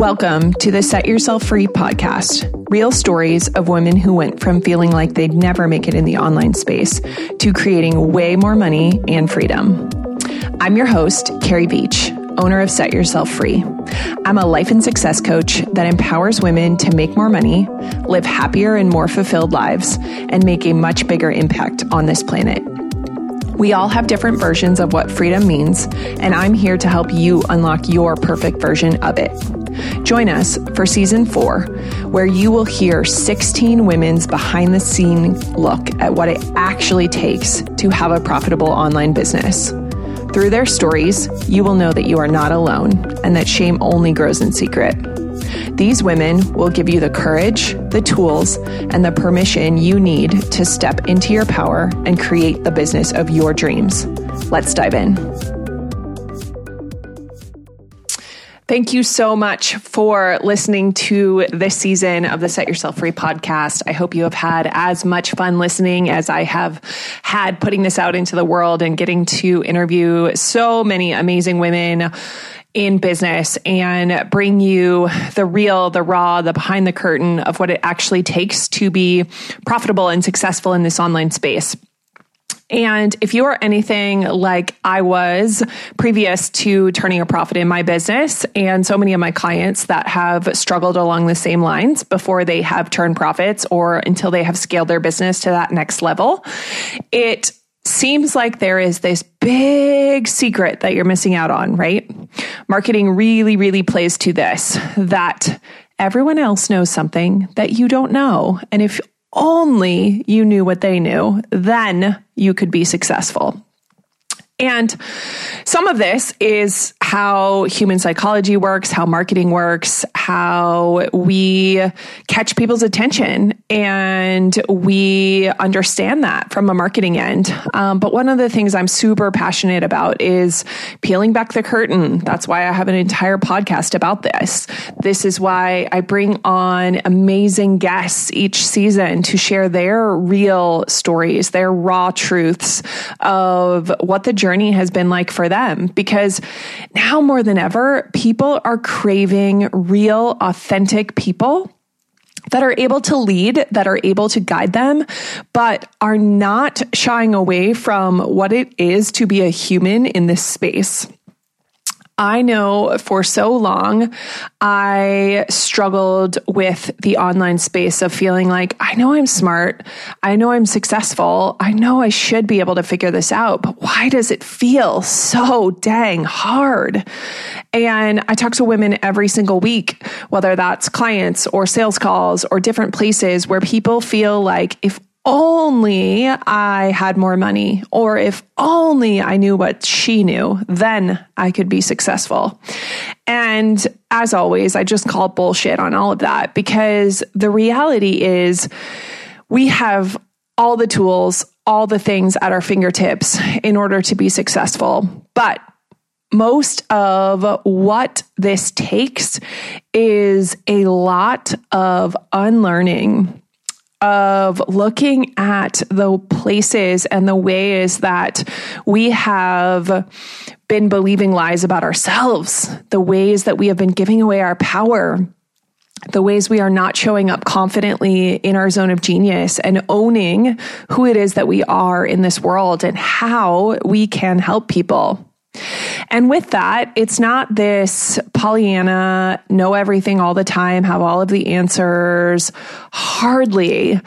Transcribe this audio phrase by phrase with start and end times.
[0.00, 2.50] Welcome to the Set Yourself Free podcast.
[2.70, 6.16] Real stories of women who went from feeling like they'd never make it in the
[6.16, 7.02] online space
[7.38, 9.90] to creating way more money and freedom.
[10.58, 13.62] I'm your host, Carrie Beach, owner of Set Yourself Free.
[14.24, 17.68] I'm a life and success coach that empowers women to make more money,
[18.06, 22.62] live happier and more fulfilled lives, and make a much bigger impact on this planet.
[23.58, 25.84] We all have different versions of what freedom means,
[26.20, 29.59] and I'm here to help you unlock your perfect version of it.
[30.02, 31.62] Join us for season four,
[32.06, 37.62] where you will hear 16 women's behind the scene look at what it actually takes
[37.78, 39.70] to have a profitable online business.
[40.32, 42.92] Through their stories, you will know that you are not alone
[43.24, 44.96] and that shame only grows in secret.
[45.76, 50.64] These women will give you the courage, the tools, and the permission you need to
[50.64, 54.06] step into your power and create the business of your dreams.
[54.50, 55.16] Let's dive in.
[58.70, 63.82] Thank you so much for listening to this season of the Set Yourself Free podcast.
[63.88, 66.80] I hope you have had as much fun listening as I have
[67.24, 72.12] had putting this out into the world and getting to interview so many amazing women
[72.72, 77.70] in business and bring you the real, the raw, the behind the curtain of what
[77.70, 79.24] it actually takes to be
[79.66, 81.74] profitable and successful in this online space.
[82.70, 85.62] And if you are anything like I was
[85.98, 90.06] previous to turning a profit in my business, and so many of my clients that
[90.06, 94.56] have struggled along the same lines before they have turned profits or until they have
[94.56, 96.44] scaled their business to that next level,
[97.10, 97.52] it
[97.84, 102.10] seems like there is this big secret that you're missing out on, right?
[102.68, 105.60] Marketing really, really plays to this that
[105.98, 108.60] everyone else knows something that you don't know.
[108.70, 109.00] And if
[109.32, 113.64] only you knew what they knew, then you could be successful.
[114.60, 114.94] And
[115.64, 121.82] some of this is how human psychology works, how marketing works, how we
[122.28, 127.52] catch people's attention, and we understand that from a marketing end.
[127.74, 130.64] Um, but one of the things I'm super passionate about is
[131.00, 132.18] peeling back the curtain.
[132.18, 134.66] That's why I have an entire podcast about this.
[135.02, 141.50] This is why I bring on amazing guests each season to share their real stories,
[141.50, 142.82] their raw truths
[143.20, 145.86] of what the journey has been like for them.
[145.86, 146.40] Because
[146.94, 151.70] now more than ever, people are craving real, authentic people
[152.50, 155.04] that are able to lead, that are able to guide them,
[155.52, 160.44] but are not shying away from what it is to be a human in this
[160.44, 161.06] space.
[162.20, 164.14] I know for so long
[164.60, 169.86] I struggled with the online space of feeling like I know I'm smart,
[170.22, 173.80] I know I'm successful, I know I should be able to figure this out, but
[173.80, 177.08] why does it feel so dang hard?
[177.72, 182.60] And I talk to women every single week, whether that's clients or sales calls or
[182.60, 189.20] different places where people feel like if only I had more money, or if only
[189.20, 192.60] I knew what she knew, then I could be successful.
[193.26, 198.68] And as always, I just call bullshit on all of that because the reality is
[199.48, 200.16] we have
[200.56, 205.26] all the tools, all the things at our fingertips in order to be successful.
[205.34, 205.60] But
[206.32, 209.40] most of what this takes
[209.92, 213.42] is a lot of unlearning
[214.00, 218.48] of looking at the places and the ways that
[218.86, 220.08] we have
[220.68, 225.18] been believing lies about ourselves, the ways that we have been giving away our power,
[226.12, 230.58] the ways we are not showing up confidently in our zone of genius and owning
[230.92, 235.29] who it is that we are in this world and how we can help people.
[236.10, 241.28] And with that, it's not this Pollyanna, know everything all the time, have all of
[241.28, 242.52] the answers.
[242.92, 244.00] Hardly.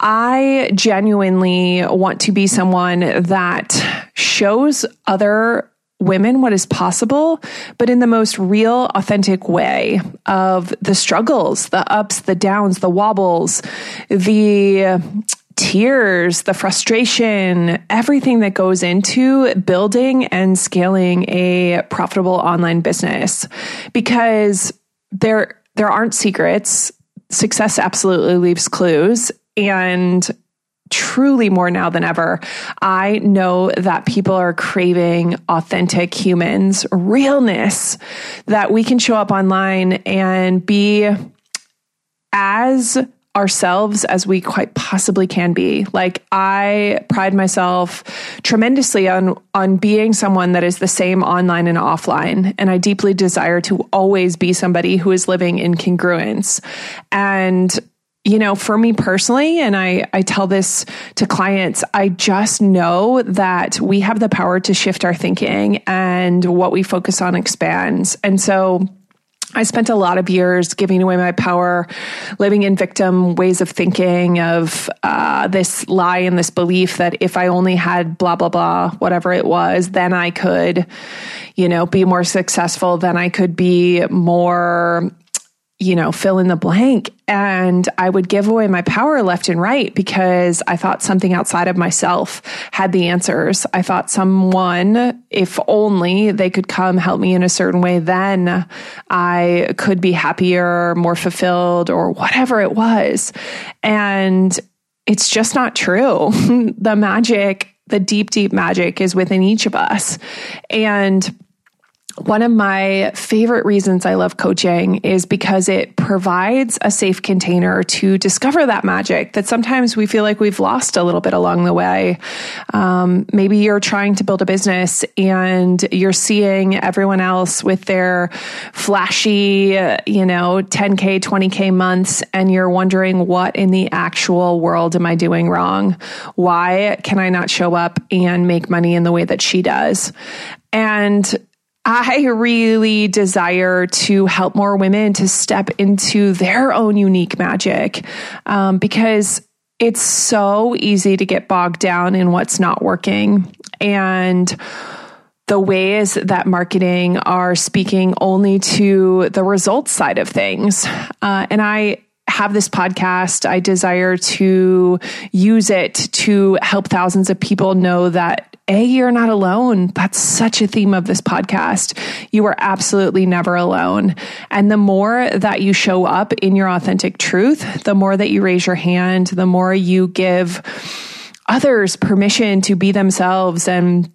[0.00, 7.40] I genuinely want to be someone that shows other women what is possible,
[7.78, 12.90] but in the most real, authentic way of the struggles, the ups, the downs, the
[12.90, 13.62] wobbles,
[14.08, 15.00] the
[15.62, 23.46] tears, the frustration, everything that goes into building and scaling a profitable online business
[23.92, 24.72] because
[25.12, 26.90] there there aren't secrets.
[27.30, 30.28] Success absolutely leaves clues and
[30.90, 32.40] truly more now than ever,
[32.82, 37.96] I know that people are craving authentic humans, realness,
[38.46, 41.08] that we can show up online and be
[42.32, 42.98] as
[43.34, 45.86] ourselves as we quite possibly can be.
[45.92, 48.04] Like I pride myself
[48.42, 53.14] tremendously on on being someone that is the same online and offline and I deeply
[53.14, 56.62] desire to always be somebody who is living in congruence.
[57.10, 57.78] And
[58.24, 60.86] you know, for me personally, and I, I tell this
[61.16, 66.44] to clients, I just know that we have the power to shift our thinking and
[66.44, 68.16] what we focus on expands.
[68.22, 68.86] And so
[69.54, 71.86] I spent a lot of years giving away my power,
[72.38, 77.36] living in victim ways of thinking, of uh, this lie and this belief that if
[77.36, 80.86] I only had blah, blah, blah, whatever it was, then I could,
[81.54, 85.10] you know, be more successful, then I could be more
[85.82, 87.10] you know, fill in the blank.
[87.26, 91.66] And I would give away my power left and right because I thought something outside
[91.66, 92.40] of myself
[92.70, 93.66] had the answers.
[93.74, 98.66] I thought someone, if only they could come help me in a certain way, then
[99.10, 103.32] I could be happier, more fulfilled, or whatever it was.
[103.82, 104.56] And
[105.06, 106.30] it's just not true.
[106.78, 110.18] the magic, the deep, deep magic is within each of us.
[110.70, 111.28] And
[112.18, 117.82] one of my favorite reasons I love coaching is because it provides a safe container
[117.82, 121.64] to discover that magic that sometimes we feel like we've lost a little bit along
[121.64, 122.18] the way.
[122.74, 128.28] Um, maybe you're trying to build a business and you're seeing everyone else with their
[128.72, 135.06] flashy, you know, 10K, 20K months, and you're wondering what in the actual world am
[135.06, 135.96] I doing wrong?
[136.34, 140.12] Why can I not show up and make money in the way that she does?
[140.72, 141.41] And
[141.84, 148.04] I really desire to help more women to step into their own unique magic
[148.46, 149.46] um, because
[149.80, 153.52] it's so easy to get bogged down in what's not working.
[153.80, 154.54] And
[155.48, 160.86] the ways that marketing are speaking only to the results side of things.
[161.20, 163.44] Uh, and I have this podcast.
[163.44, 165.00] I desire to
[165.32, 169.88] use it to help thousands of people know that a, you're not alone.
[169.88, 171.98] That's such a theme of this podcast.
[172.30, 174.14] You are absolutely never alone.
[174.50, 178.40] And the more that you show up in your authentic truth, the more that you
[178.40, 180.62] raise your hand, the more you give
[181.48, 184.10] others permission to be themselves and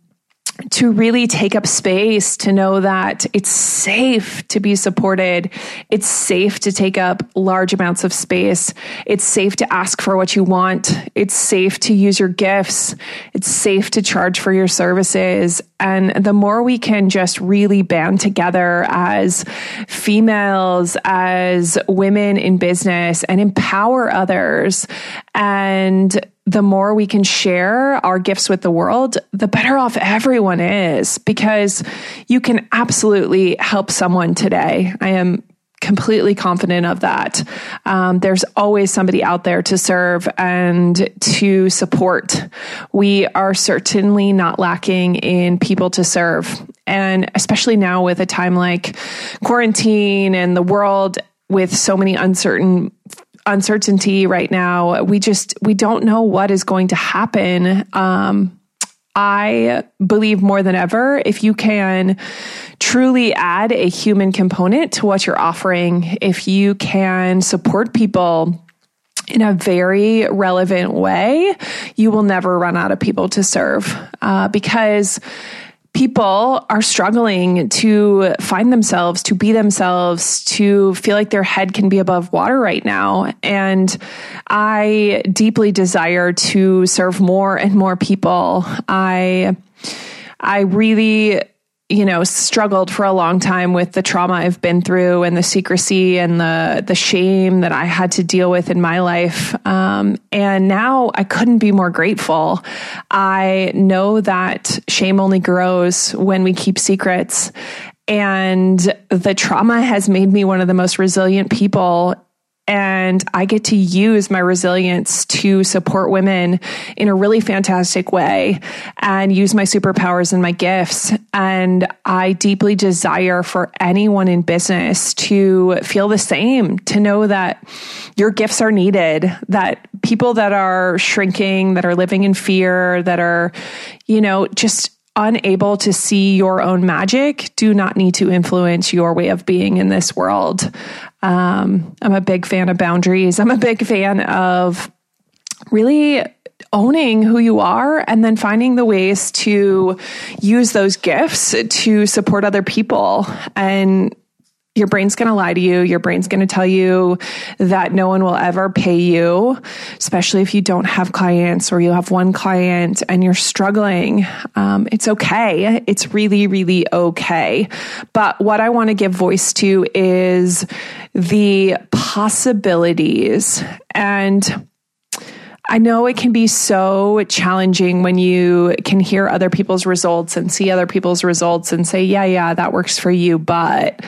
[0.71, 5.49] to really take up space, to know that it's safe to be supported.
[5.89, 8.73] It's safe to take up large amounts of space.
[9.05, 10.93] It's safe to ask for what you want.
[11.15, 12.95] It's safe to use your gifts.
[13.33, 15.61] It's safe to charge for your services.
[15.79, 19.45] And the more we can just really band together as
[19.87, 24.87] females, as women in business and empower others
[25.35, 30.61] and the more we can share our gifts with the world, the better off everyone
[30.61, 31.83] is because
[32.27, 34.93] you can absolutely help someone today.
[35.01, 35.43] I am
[35.81, 37.43] completely confident of that.
[37.85, 42.41] Um, there's always somebody out there to serve and to support.
[42.93, 46.65] We are certainly not lacking in people to serve.
[46.87, 48.95] And especially now with a time like
[49.43, 51.17] quarantine and the world
[51.49, 52.91] with so many uncertain
[53.47, 55.01] uncertainty right now.
[55.03, 57.87] We just we don't know what is going to happen.
[57.93, 58.59] Um,
[59.15, 62.17] I believe more than ever if you can
[62.79, 68.63] truly add a human component to what you're offering, if you can support people
[69.27, 71.55] in a very relevant way,
[71.95, 75.19] you will never run out of people to serve uh, because
[75.97, 81.89] people are struggling to find themselves, to be themselves, to feel like their head can
[81.89, 83.33] be above water right now.
[83.41, 83.97] And
[84.47, 88.63] I deeply desire to serve more and more people.
[88.87, 89.57] I
[90.39, 91.41] I really
[91.89, 95.43] you know struggled for a long time with the trauma I've been through and the
[95.43, 99.55] secrecy and the the shame that I had to deal with in my life.
[99.65, 102.63] Um, and now I couldn't be more grateful.
[103.09, 107.51] I know that shame only grows when we keep secrets.
[108.09, 108.79] And
[109.09, 112.15] the trauma has made me one of the most resilient people
[112.67, 116.59] and I get to use my resilience to support women
[116.97, 118.59] in a really fantastic way
[118.97, 121.13] and use my superpowers and my gifts.
[121.33, 127.63] And I deeply desire for anyone in business to feel the same, to know that
[128.17, 133.19] your gifts are needed, that people that are shrinking, that are living in fear, that
[133.19, 133.53] are,
[134.05, 139.13] you know, just unable to see your own magic do not need to influence your
[139.13, 140.71] way of being in this world.
[141.21, 143.39] Um, I'm a big fan of boundaries.
[143.39, 144.91] I'm a big fan of
[145.71, 146.23] really
[146.73, 149.97] owning who you are and then finding the ways to
[150.41, 154.15] use those gifts to support other people and
[154.77, 155.81] your brain's going to lie to you.
[155.81, 157.17] Your brain's going to tell you
[157.57, 159.59] that no one will ever pay you,
[159.97, 164.25] especially if you don't have clients or you have one client and you're struggling.
[164.55, 165.83] Um, it's okay.
[165.87, 167.67] It's really, really okay.
[168.13, 170.65] But what I want to give voice to is
[171.13, 174.67] the possibilities and
[175.69, 180.51] I know it can be so challenging when you can hear other people's results and
[180.51, 183.37] see other people's results and say, yeah, yeah, that works for you.
[183.37, 184.05] But,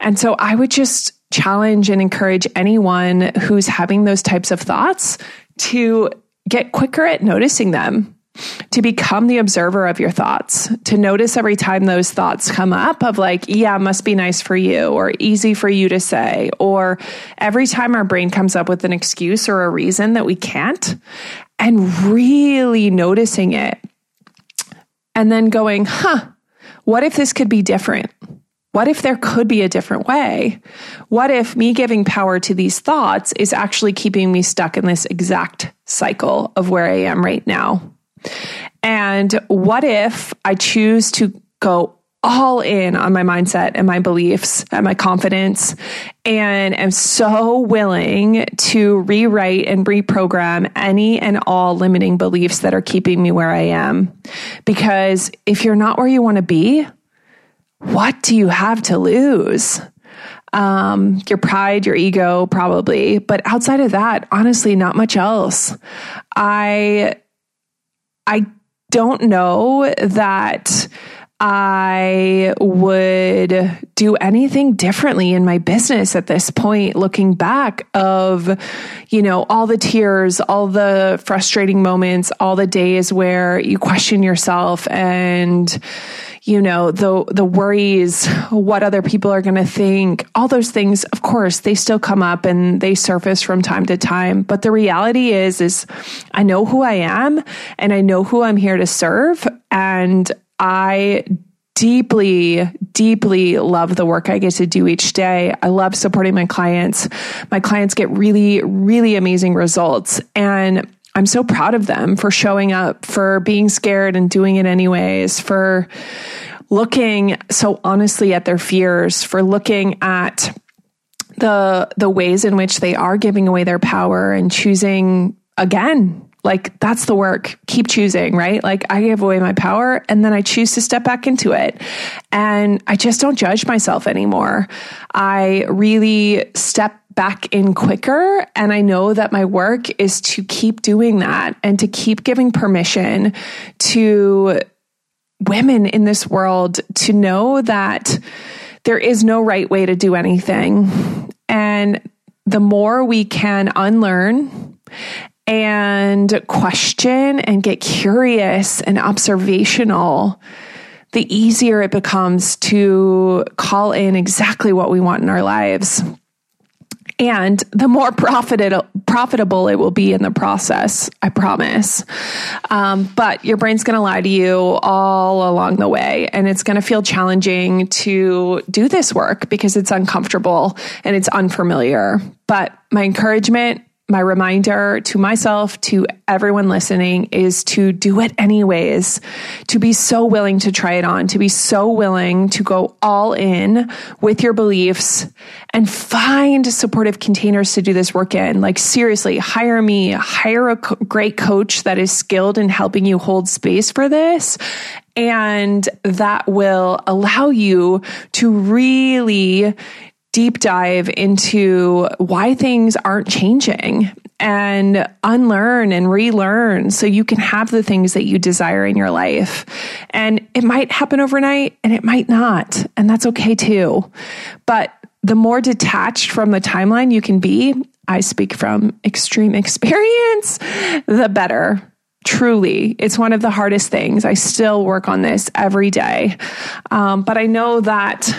[0.00, 5.18] and so I would just challenge and encourage anyone who's having those types of thoughts
[5.58, 6.10] to
[6.48, 8.17] get quicker at noticing them
[8.70, 13.02] to become the observer of your thoughts, to notice every time those thoughts come up
[13.02, 16.98] of like, yeah, must be nice for you or easy for you to say, or
[17.38, 20.96] every time our brain comes up with an excuse or a reason that we can't,
[21.58, 23.78] and really noticing it.
[25.14, 26.26] And then going, huh,
[26.84, 28.10] what if this could be different?
[28.72, 30.60] What if there could be a different way?
[31.08, 35.06] What if me giving power to these thoughts is actually keeping me stuck in this
[35.06, 37.94] exact cycle of where I am right now?
[38.82, 44.64] And what if I choose to go all in on my mindset and my beliefs
[44.72, 45.76] and my confidence
[46.24, 52.82] and am so willing to rewrite and reprogram any and all limiting beliefs that are
[52.82, 54.20] keeping me where I am.
[54.64, 56.86] Because if you're not where you want to be,
[57.78, 59.80] what do you have to lose?
[60.52, 63.18] Um, your pride, your ego, probably.
[63.18, 65.76] But outside of that, honestly, not much else.
[66.34, 67.16] I
[68.28, 68.44] I
[68.90, 70.88] don't know that
[71.40, 78.58] I would do anything differently in my business at this point, looking back of,
[79.08, 84.24] you know, all the tears, all the frustrating moments, all the days where you question
[84.24, 85.78] yourself and,
[86.42, 91.04] you know, the, the worries, what other people are going to think, all those things,
[91.04, 94.42] of course, they still come up and they surface from time to time.
[94.42, 95.86] But the reality is, is
[96.32, 97.44] I know who I am
[97.78, 99.46] and I know who I'm here to serve.
[99.70, 101.24] And I
[101.74, 105.54] deeply, deeply love the work I get to do each day.
[105.62, 107.08] I love supporting my clients.
[107.52, 110.20] My clients get really, really amazing results.
[110.34, 114.66] And I'm so proud of them for showing up, for being scared and doing it
[114.66, 115.88] anyways, for
[116.68, 120.56] looking so honestly at their fears, for looking at
[121.36, 126.78] the the ways in which they are giving away their power and choosing again like
[126.80, 127.58] that's the work.
[127.66, 128.62] Keep choosing, right?
[128.62, 131.80] Like I give away my power and then I choose to step back into it.
[132.30, 134.68] And I just don't judge myself anymore.
[135.12, 138.46] I really step back in quicker.
[138.54, 142.52] And I know that my work is to keep doing that and to keep giving
[142.52, 143.34] permission
[143.78, 144.60] to
[145.40, 148.18] women in this world to know that
[148.84, 151.32] there is no right way to do anything.
[151.48, 152.00] And
[152.46, 154.78] the more we can unlearn
[155.48, 160.40] and question and get curious and observational,
[161.12, 166.02] the easier it becomes to call in exactly what we want in our lives
[167.18, 171.08] and the more profitable profitable it will be in the process.
[171.22, 172.04] I promise.
[172.70, 176.62] Um, but your brain's going to lie to you all along the way, and it's
[176.62, 182.20] going to feel challenging to do this work because it's uncomfortable and it's unfamiliar.
[182.46, 189.20] But my encouragement my reminder to myself, to everyone listening, is to do it anyways,
[189.66, 193.34] to be so willing to try it on, to be so willing to go all
[193.34, 193.90] in
[194.22, 195.26] with your beliefs
[195.74, 198.62] and find supportive containers to do this work in.
[198.62, 203.18] Like, seriously, hire me, hire a co- great coach that is skilled in helping you
[203.18, 204.56] hold space for this.
[205.16, 208.00] And that will allow you
[208.32, 209.74] to really
[210.32, 217.70] deep dive into why things aren't changing and unlearn and relearn so you can have
[217.70, 219.66] the things that you desire in your life.
[220.10, 222.86] And it might happen overnight and it might not.
[222.96, 224.10] And that's okay too.
[224.66, 224.92] But
[225.22, 227.74] the more detached from the timeline you can be,
[228.06, 230.58] I speak from extreme experience,
[231.06, 231.82] the better.
[232.24, 234.24] Truly, it's one of the hardest things.
[234.24, 236.36] I still work on this every day.
[236.90, 238.30] Um, but I know that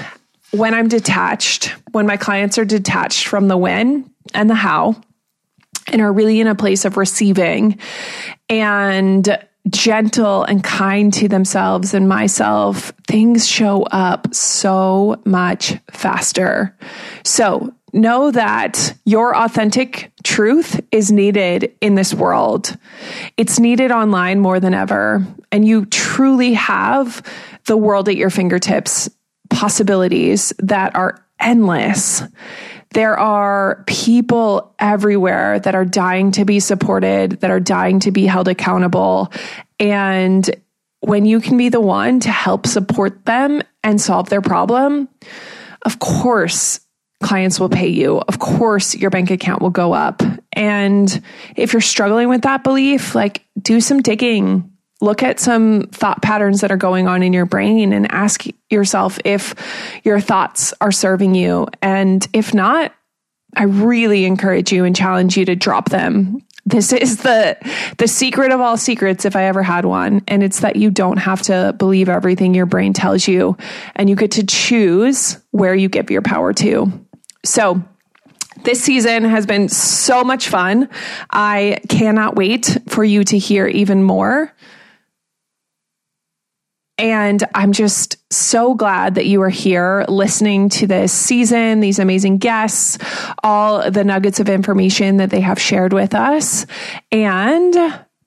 [0.51, 5.01] when I'm detached, when my clients are detached from the when and the how,
[5.87, 7.79] and are really in a place of receiving
[8.47, 9.37] and
[9.69, 16.75] gentle and kind to themselves and myself, things show up so much faster.
[17.23, 22.75] So know that your authentic truth is needed in this world.
[23.37, 25.25] It's needed online more than ever.
[25.51, 27.23] And you truly have
[27.65, 29.09] the world at your fingertips
[29.49, 32.21] possibilities that are endless.
[32.91, 38.25] There are people everywhere that are dying to be supported, that are dying to be
[38.25, 39.31] held accountable.
[39.79, 40.49] And
[41.01, 45.07] when you can be the one to help support them and solve their problem,
[45.85, 46.79] of course,
[47.21, 48.17] clients will pay you.
[48.19, 50.21] Of course, your bank account will go up.
[50.53, 51.21] And
[51.55, 56.61] if you're struggling with that belief, like do some digging, look at some thought patterns
[56.61, 59.55] that are going on in your brain and ask yourself if
[60.03, 61.67] your thoughts are serving you.
[61.81, 62.93] And if not,
[63.55, 66.41] I really encourage you and challenge you to drop them.
[66.65, 67.57] This is the
[67.97, 71.17] the secret of all secrets if I ever had one and it's that you don't
[71.17, 73.57] have to believe everything your brain tells you
[73.95, 76.91] and you get to choose where you give your power to.
[77.43, 77.81] So,
[78.63, 80.89] this season has been so much fun.
[81.29, 84.53] I cannot wait for you to hear even more.
[86.99, 92.39] And I'm just so glad that you are here listening to this season, these amazing
[92.39, 92.97] guests,
[93.41, 96.65] all the nuggets of information that they have shared with us.
[97.09, 97.73] And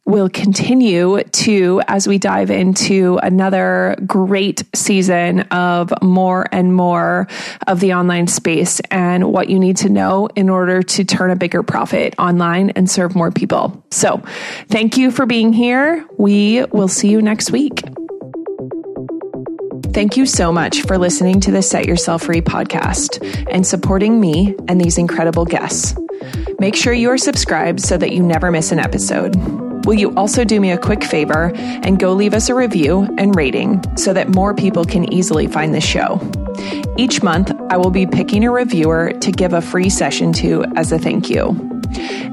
[0.07, 7.29] we'll continue to as we dive into another great season of more and more
[7.67, 11.37] of the online space and what you need to know in order to turn a
[11.37, 13.85] bigger profit online and serve more people.
[13.91, 14.23] So,
[14.69, 16.05] thank you for being here.
[16.17, 17.83] We will see you next week.
[19.93, 23.21] Thank you so much for listening to the Set Yourself Free podcast
[23.53, 25.95] and supporting me and these incredible guests.
[26.59, 29.37] Make sure you are subscribed so that you never miss an episode.
[29.85, 33.37] Will you also do me a quick favor and go leave us a review and
[33.37, 36.19] rating so that more people can easily find the show?
[36.97, 40.91] Each month, I will be picking a reviewer to give a free session to as
[40.91, 41.49] a thank you.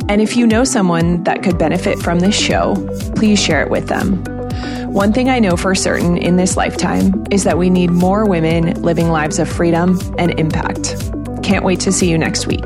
[0.08, 2.76] And if you know someone that could benefit from this show,
[3.18, 4.39] please share it with them.
[4.90, 8.82] One thing I know for certain in this lifetime is that we need more women
[8.82, 10.96] living lives of freedom and impact.
[11.44, 12.66] Can't wait to see you next week.